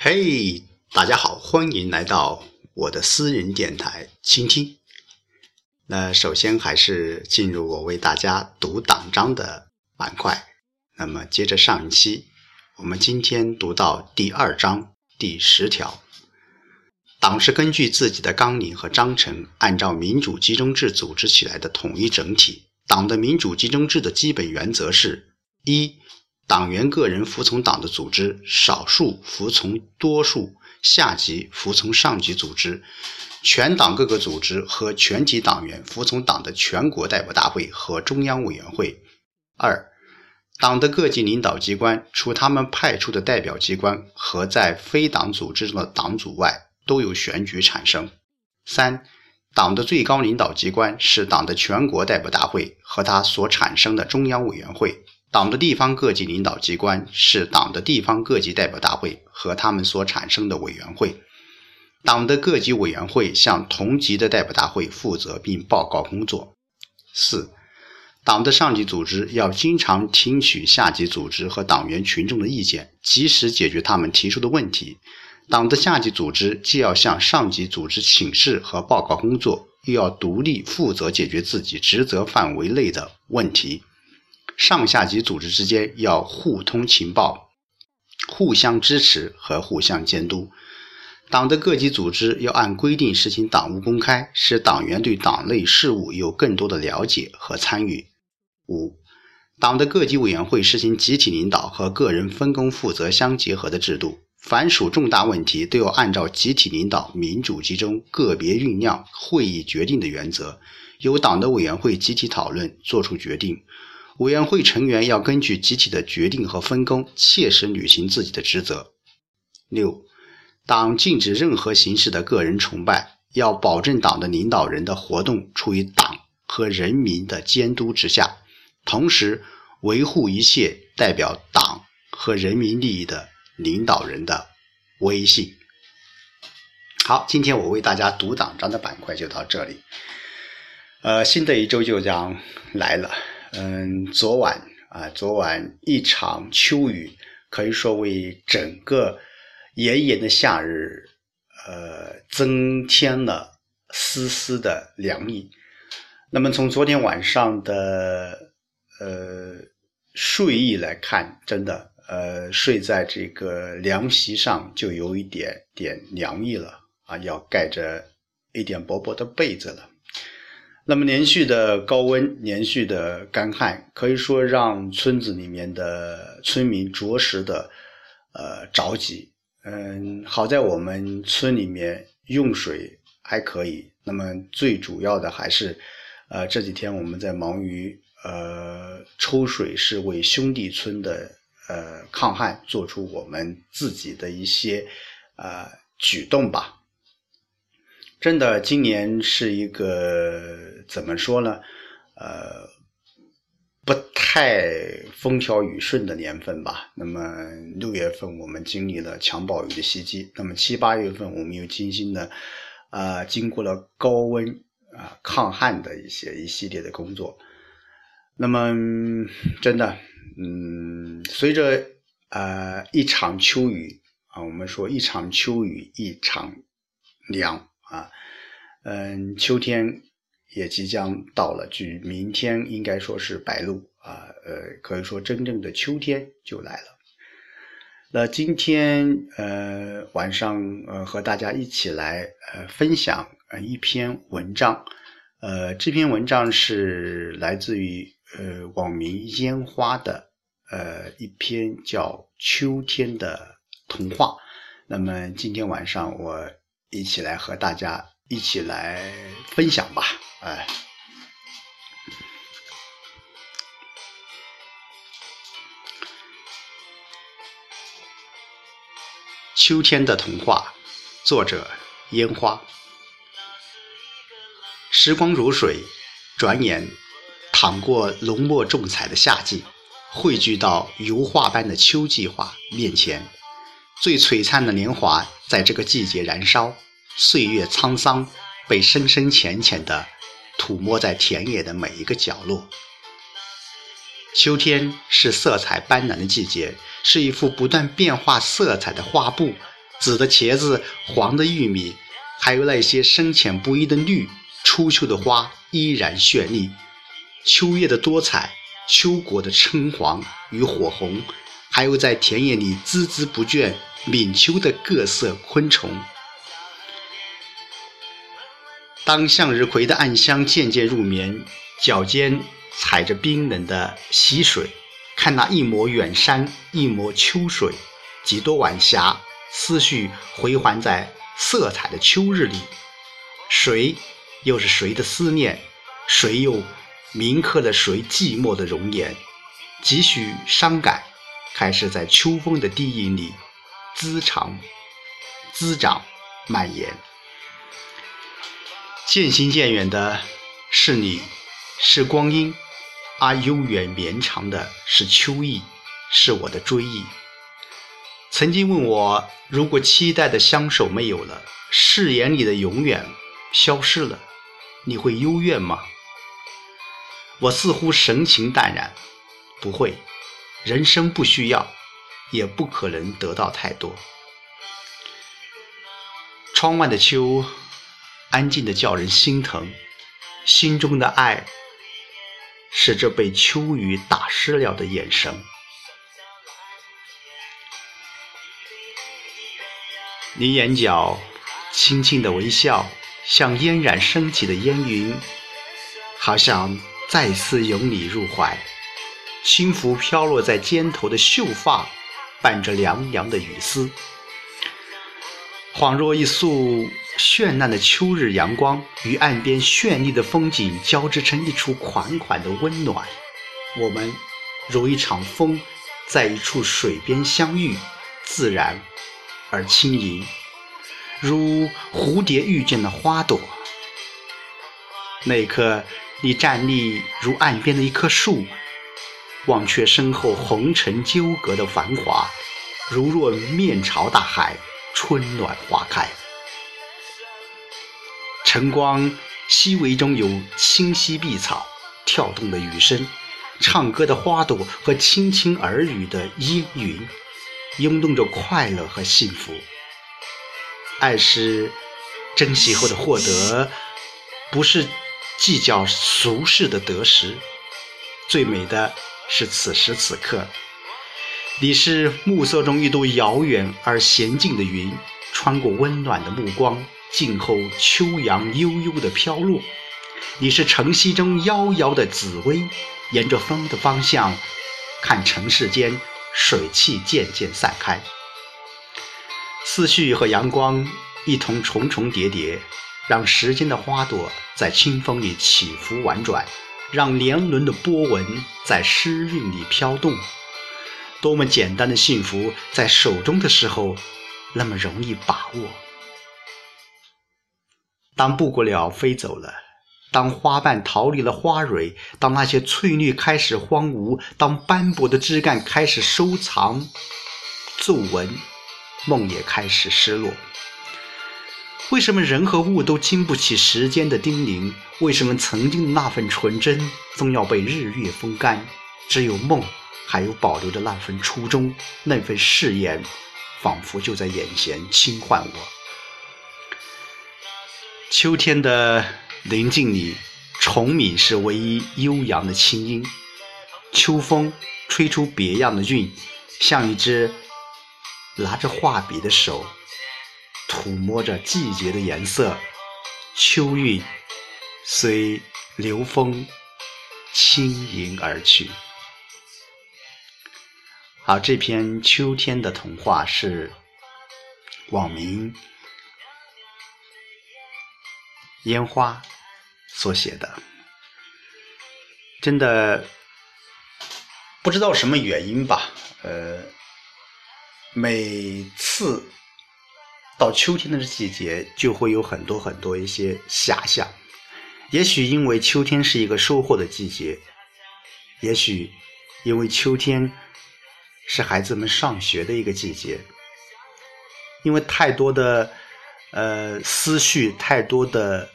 [0.00, 4.78] 嘿，大家好，欢迎来到我的私人电台倾听。
[5.88, 10.46] 那首先还是进入我为大家读党章的板块。
[10.98, 12.26] 那么接着上一期，
[12.76, 16.00] 我们今天读到第二章第十条：
[17.18, 22.68] 党是根据自己的纲领和章程，按照民主集中制组织起来的统一整体。
[22.86, 25.34] 党的民主集中制的基本原则是：
[25.64, 25.96] 一、
[26.48, 32.82] 党员个人服从党的组织，少数服从多数，下级服从上级组织，
[33.42, 38.98] 全党各个组织和全体党员服从党的全国代表大会和中央委员会。
[39.58, 39.92] 二、
[40.58, 48.10] 党的各级领导机关，除他们派出的代表机关和在非党组织中的党组外，都由选举产生。
[48.64, 49.04] 三、
[49.52, 54.90] 党的最高领导机关是党的全国代表大会和它所产生的中央委员会；
[55.30, 61.16] 党的地方各级领导机关是党的地方各级代表大会和他们所产生的委员会；
[62.02, 66.54] 党的各级委员会向同级的代表大会负责并报告工作。
[67.12, 67.50] 四、
[68.24, 74.96] 党的上级组织要经常听取下级组织和党员群众的意见，及时解决他们提出的问题。
[75.50, 83.82] 党的下级组织既要向上级组织请示和报告工作，又要独立负责解决自己职责范围内的问题。
[84.58, 87.52] 上下级组织之间要互通情报，
[88.28, 90.50] 互相支持和互相监督。
[91.30, 98.08] 党的各级组织要按规定实行党务公开，使党员对党内事务有更多的了解和参与。
[98.66, 98.98] 五、
[99.60, 104.18] 党的各级委员会实行集体领导和个人分工负责相结合的制度。
[104.40, 110.60] 凡属重大问题，都要按照集体领导、民主集中、个别酝酿、会议决定的原则，
[110.98, 113.62] 由党的委员会集体讨论作出决定。
[114.18, 118.92] 委员会成员要根据集体的决定和分工，切实履行自己的职责。
[119.68, 120.04] 六，
[120.66, 128.36] 党禁止任何形式的个人崇拜，要保证党的领导人的活动处于党和人民的监督之下，
[128.84, 129.42] 同时
[129.82, 133.28] 维护一切代表党和人民利益的。
[133.58, 134.46] 领导人的
[135.00, 135.52] 威信。
[137.04, 139.80] 好，今天我为大家读党章的板块就到这里。
[141.02, 142.40] 呃，新的一周就将
[142.72, 143.10] 来了。
[143.52, 144.60] 嗯，昨晚
[144.90, 147.10] 啊，昨晚一场秋雨，
[147.50, 149.18] 可以说为整个
[149.74, 151.04] 炎炎的夏日，
[151.66, 153.50] 呃，增添了
[153.90, 155.50] 丝丝的凉意。
[156.30, 158.52] 那么从昨天晚上的
[159.00, 159.56] 呃
[160.14, 161.92] 睡意来看，真的。
[162.10, 168.02] 呃，睡在这个凉席上就有一点点凉意了啊，要盖着
[168.54, 169.90] 一点薄薄的被子了。
[170.90, 177.70] 那么连续的高温，连续的干旱，可以说让村子里面的村民着实的
[178.32, 179.30] 呃着急。
[179.64, 183.86] 嗯，好在我们村里面用水还可以。
[184.02, 185.78] 那么最主要的还是，
[186.30, 187.94] 呃，这几天我们在忙于
[188.24, 191.30] 呃抽水，是为兄弟村的。
[191.68, 194.82] 呃，抗旱做出我们自己的一些
[195.36, 196.77] 呃举动吧。
[198.20, 201.60] 真的，今年是一个怎么说呢？
[202.16, 202.68] 呃，
[203.84, 204.68] 不太
[205.12, 206.90] 风调雨顺的年份吧。
[206.96, 207.20] 那么
[207.76, 212.28] 六月份我们经历了强暴雨的袭击，那么七八月份我们又精心的
[212.90, 214.64] 啊经过了高温
[214.96, 217.38] 啊抗旱的一些一系列的工作。
[218.36, 218.74] 那么
[219.62, 219.96] 真的。
[220.40, 221.84] 嗯，随着
[222.30, 226.54] 呃一场秋雨啊，我们说一场秋雨一场
[227.28, 228.10] 凉啊，
[228.84, 230.02] 嗯，秋天
[230.54, 236.98] 也即将到了，距明天应该说是白露啊，呃，可以说真正的秋天就来了。
[238.12, 244.84] 那今天呃晚上呃和大家一起来呃分享呃一篇文章，
[245.40, 248.06] 呃这篇文章是来自于
[248.38, 250.26] 呃网名烟花的。
[250.70, 253.56] 呃，一篇叫《秋天的
[253.88, 254.26] 童话》。
[254.86, 256.46] 那么今天晚上我
[256.90, 259.12] 一起来和大家一起来
[259.48, 260.02] 分享吧。
[260.40, 260.66] 哎，
[269.54, 270.72] 《秋天的童话》，
[271.28, 271.70] 作者
[272.10, 272.62] 烟花。
[274.90, 275.84] 时光如水，
[276.38, 276.88] 转眼
[277.52, 279.62] 淌过浓墨重彩的夏季。
[280.10, 283.28] 汇聚到油画般的秋季画面前，
[284.00, 286.76] 最璀璨的年华在这个季节燃烧，
[287.16, 288.30] 岁月沧桑
[288.68, 290.06] 被深深浅浅地
[290.56, 292.68] 涂抹在田野的每一个角落。
[294.36, 299.52] 秋天是色彩斑斓的季节，是一幅不断变化色彩的画布，
[299.98, 301.96] 紫的茄子、黄的玉米，
[302.38, 304.28] 还有那些深浅不一的绿，
[304.62, 306.70] 初秋的花依然绚丽。
[307.44, 308.54] 秋叶的多彩，
[308.88, 311.20] 秋果的橙黄与火红，
[311.70, 313.74] 还有在田野里孜孜不倦
[314.04, 315.90] 闽秋的各色昆虫。
[319.04, 321.44] 当向日葵的暗香渐渐入眠，
[321.82, 322.40] 脚尖
[322.76, 324.70] 踩着冰冷的溪水，
[325.16, 327.72] 看那一抹远山，一抹秋水，
[328.22, 329.18] 几多晚霞，
[329.50, 332.60] 思绪回环在色彩的秋日里。
[333.48, 333.94] 谁
[334.44, 335.58] 又是谁的思念？
[336.06, 336.62] 谁又
[337.12, 339.16] 铭刻了谁寂寞的容颜？
[339.82, 341.02] 几许伤感，
[341.54, 343.32] 开始在秋风的低吟里
[344.00, 344.56] 滋长、
[345.52, 346.04] 滋长、
[346.46, 346.96] 蔓延。
[349.08, 350.20] 渐行渐远的
[350.70, 351.20] 是你，
[351.80, 352.54] 是光阴；
[353.18, 355.62] 而悠远绵长的是秋意，
[356.12, 357.04] 是我的追忆。
[358.30, 361.42] 曾经问我，如果期待的相守没有了，
[361.72, 363.04] 誓言里的永远
[363.52, 364.20] 消失了，
[364.84, 365.82] 你会幽怨吗？
[367.40, 368.94] 我似乎神情淡然，
[369.60, 369.98] 不会。
[370.62, 371.68] 人生不需要，
[372.30, 373.96] 也不可能得到太多。
[376.54, 377.44] 窗外的秋。
[378.30, 379.72] 安静的叫人心疼，
[380.44, 381.46] 心中的爱
[382.70, 385.42] 是这被秋雨打湿了的眼神。
[390.34, 391.18] 你眼角
[391.72, 392.86] 轻轻的微笑，
[393.24, 395.18] 像嫣然升起的烟云，
[396.18, 396.78] 好想
[397.08, 398.58] 再次拥你入怀。
[399.42, 401.88] 轻拂飘落在肩头的秀发，
[402.40, 403.90] 伴着凉凉的雨丝。
[405.74, 406.88] 恍若一束
[407.18, 413.06] 绚烂的秋日阳光，与岸边绚丽的风景交织成一处款款的温暖。
[413.76, 414.12] 我们
[414.68, 415.60] 如一场风，
[416.08, 417.76] 在一处水边相遇，
[418.24, 418.80] 自然
[419.50, 420.26] 而轻盈，
[421.20, 423.40] 如蝴蝶遇见了花朵。
[425.24, 425.84] 那一刻，
[426.22, 428.46] 你站立如岸边的一棵树，
[429.48, 432.30] 忘却身后红尘纠葛的繁华，
[432.88, 434.56] 如若面朝大海。
[434.94, 436.08] 春暖花开，
[438.44, 439.16] 晨光
[439.48, 441.64] 熹微中有清溪碧草，
[442.04, 443.06] 跳动的雨声，
[443.60, 447.08] 唱歌的花朵和轻轻耳语的烟云，
[447.76, 449.54] 涌动着快乐和幸福。
[450.98, 451.70] 爱是
[452.34, 453.70] 珍惜后的获得，
[454.50, 454.84] 不是
[455.36, 457.38] 计较俗世的得失。
[458.28, 458.92] 最美的
[459.28, 460.46] 是此时此刻。
[461.60, 464.92] 你是暮色中一朵遥远而娴静的云，
[465.32, 466.82] 穿过温暖的目光，
[467.12, 469.60] 静候秋阳悠悠的飘落。
[470.38, 472.68] 你是晨曦中夭夭的紫薇，
[473.12, 474.36] 沿着风的方向，
[475.02, 476.00] 看尘世间
[476.32, 478.00] 水汽渐渐散开。
[479.64, 480.86] 思绪和阳光
[481.26, 482.60] 一同重重叠叠，
[483.08, 486.46] 让时间的花朵在清风里起伏婉转，
[486.90, 488.24] 让年轮的波纹
[488.64, 490.14] 在诗韵里飘动。
[491.20, 493.96] 多么简单的幸福，在手中的时候，
[494.54, 495.68] 那么容易把握。
[498.16, 499.52] 当布谷鸟飞走了，
[500.10, 506.88] 当花瓣逃离了花蕊，当那些翠绿开始荒芜，当斑驳的枝干开始收藏
[507.78, 508.28] 皱纹，
[509.06, 510.32] 梦也开始失落。
[511.90, 514.72] 为什么人和物都经不起时间的叮咛？
[515.00, 516.78] 为什么曾经的那份纯真，
[517.16, 518.66] 总要被日月风干？
[519.08, 519.62] 只有梦。
[520.10, 523.04] 还有保留着那份初衷，那份誓言，
[523.60, 525.68] 仿佛就在眼前轻唤我。
[528.08, 529.04] 秋天的
[529.42, 530.16] 宁静里，
[530.60, 533.04] 虫鸣是唯一悠扬的清音。
[533.92, 534.50] 秋风
[534.88, 536.10] 吹出别样的韵，
[536.58, 537.30] 像一只
[538.36, 539.66] 拿着画笔的手，
[540.78, 542.56] 抚摸着季节的颜色。
[543.34, 544.02] 秋韵
[544.84, 545.40] 随
[545.76, 546.46] 流风
[547.32, 548.70] 轻盈而去。
[551.22, 553.72] 好，这篇秋天的童话是
[554.90, 555.54] 网名
[558.64, 559.22] 烟花
[559.88, 560.62] 所写的。
[562.40, 563.04] 真的
[564.62, 565.90] 不知道什么原因吧？
[566.22, 566.62] 呃，
[567.92, 569.30] 每次
[570.38, 574.06] 到秋天的季节，就会有很多很多一些遐想。
[574.90, 577.38] 也许因为秋天是一个收获的季节，
[578.40, 578.90] 也许
[579.44, 580.32] 因为秋天。
[581.30, 583.20] 是孩子们上学的一个季节，
[584.62, 585.70] 因为太多的
[586.30, 588.48] 呃思绪，太多的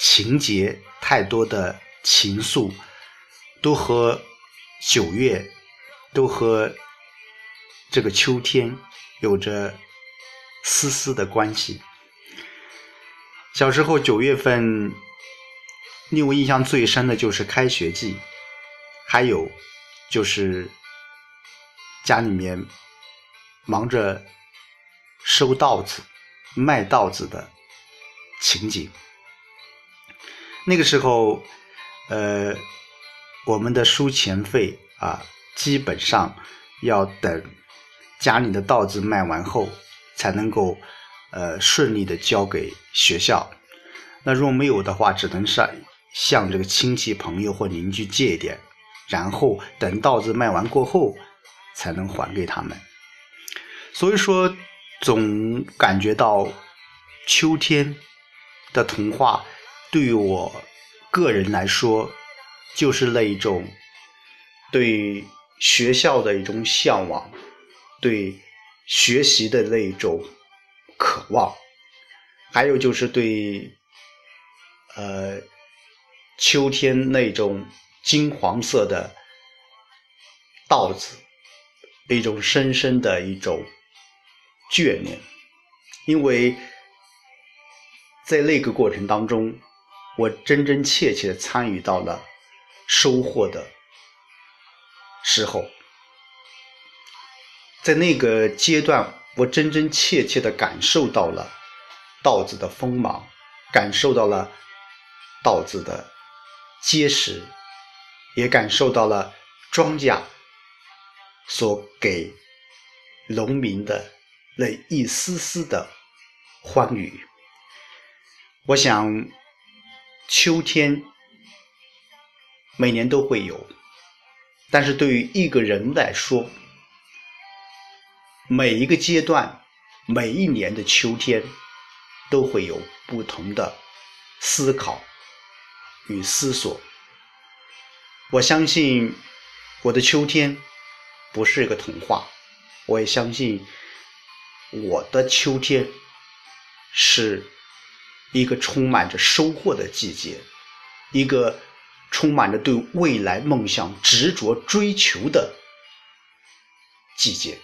[0.00, 2.72] 情节，太多的情愫，
[3.62, 4.20] 都和
[4.90, 5.48] 九月，
[6.12, 6.74] 都和
[7.92, 8.76] 这个秋天
[9.20, 9.72] 有着
[10.64, 11.80] 丝丝的关系。
[13.54, 14.92] 小时候九月份，
[16.10, 18.16] 令我印象最深的就是开学季，
[19.08, 19.50] 还有
[20.10, 20.70] 就是
[22.04, 22.64] 家里面
[23.64, 24.24] 忙着
[25.24, 26.02] 收稻子、
[26.54, 27.50] 卖稻子的
[28.40, 28.90] 情景。
[30.66, 31.42] 那个时候，
[32.10, 32.54] 呃，
[33.46, 35.24] 我们的书钱费啊，
[35.56, 36.36] 基本上
[36.82, 37.42] 要等
[38.20, 39.68] 家里的稻子卖完后，
[40.18, 40.76] 才能够
[41.30, 43.48] 呃顺利的交给学校。
[44.24, 45.70] 那若没有的话，只能上
[46.12, 48.58] 向这个亲戚朋友或邻居借一点，
[49.08, 51.16] 然后等稻子卖完过后，
[51.76, 52.76] 才能还给他们。
[53.92, 54.54] 所以说，
[55.00, 56.48] 总感觉到
[57.26, 57.94] 秋天
[58.72, 59.44] 的童话。
[59.90, 60.52] 对于我
[61.10, 62.12] 个人来说，
[62.76, 63.66] 就是那一种
[64.70, 65.24] 对
[65.58, 67.30] 学校的一种向往，
[68.02, 68.38] 对
[68.88, 70.20] 学习的那一种
[70.96, 71.54] 渴望，
[72.52, 73.70] 还有就是对
[74.96, 75.40] 呃
[76.38, 77.64] 秋天那种
[78.02, 79.14] 金黄色的
[80.68, 81.16] 稻子
[82.08, 83.64] 一种深深的一种
[84.72, 85.20] 眷恋，
[86.06, 86.56] 因为
[88.26, 89.56] 在那个过程当中。
[90.16, 92.20] 我真真切切参与到了
[92.88, 93.64] 收获的
[95.22, 95.64] 时候，
[97.88, 101.50] 在那个阶段，我真真切切的感受到了
[102.22, 103.26] 稻子的锋芒，
[103.72, 104.52] 感受到了
[105.42, 106.06] 稻子的
[106.82, 107.42] 结实，
[108.36, 109.34] 也感受到了
[109.70, 110.20] 庄稼
[111.46, 112.30] 所给
[113.28, 114.12] 农民的
[114.58, 115.88] 那一丝丝的
[116.60, 117.18] 欢愉。
[118.66, 119.26] 我想。
[120.30, 121.02] 秋天
[122.76, 123.66] 每年都会有，
[124.70, 126.50] 但是对于一个人来说，
[128.48, 129.62] 每一个阶段、
[130.06, 131.44] 每一年的秋天
[132.30, 133.76] 都会有不同的
[134.40, 135.04] 思考
[136.08, 136.80] 与思索。
[138.32, 139.14] 我相信
[139.82, 140.56] 我的秋天
[141.32, 142.26] 不是一个童话，
[142.86, 143.64] 我也相信
[144.72, 145.86] 我的秋天
[146.92, 147.46] 是。
[148.32, 150.38] 一个充满着收获的季节，
[151.12, 151.58] 一个
[152.10, 155.54] 充满着对未来梦想执着追求的
[157.16, 157.58] 季节。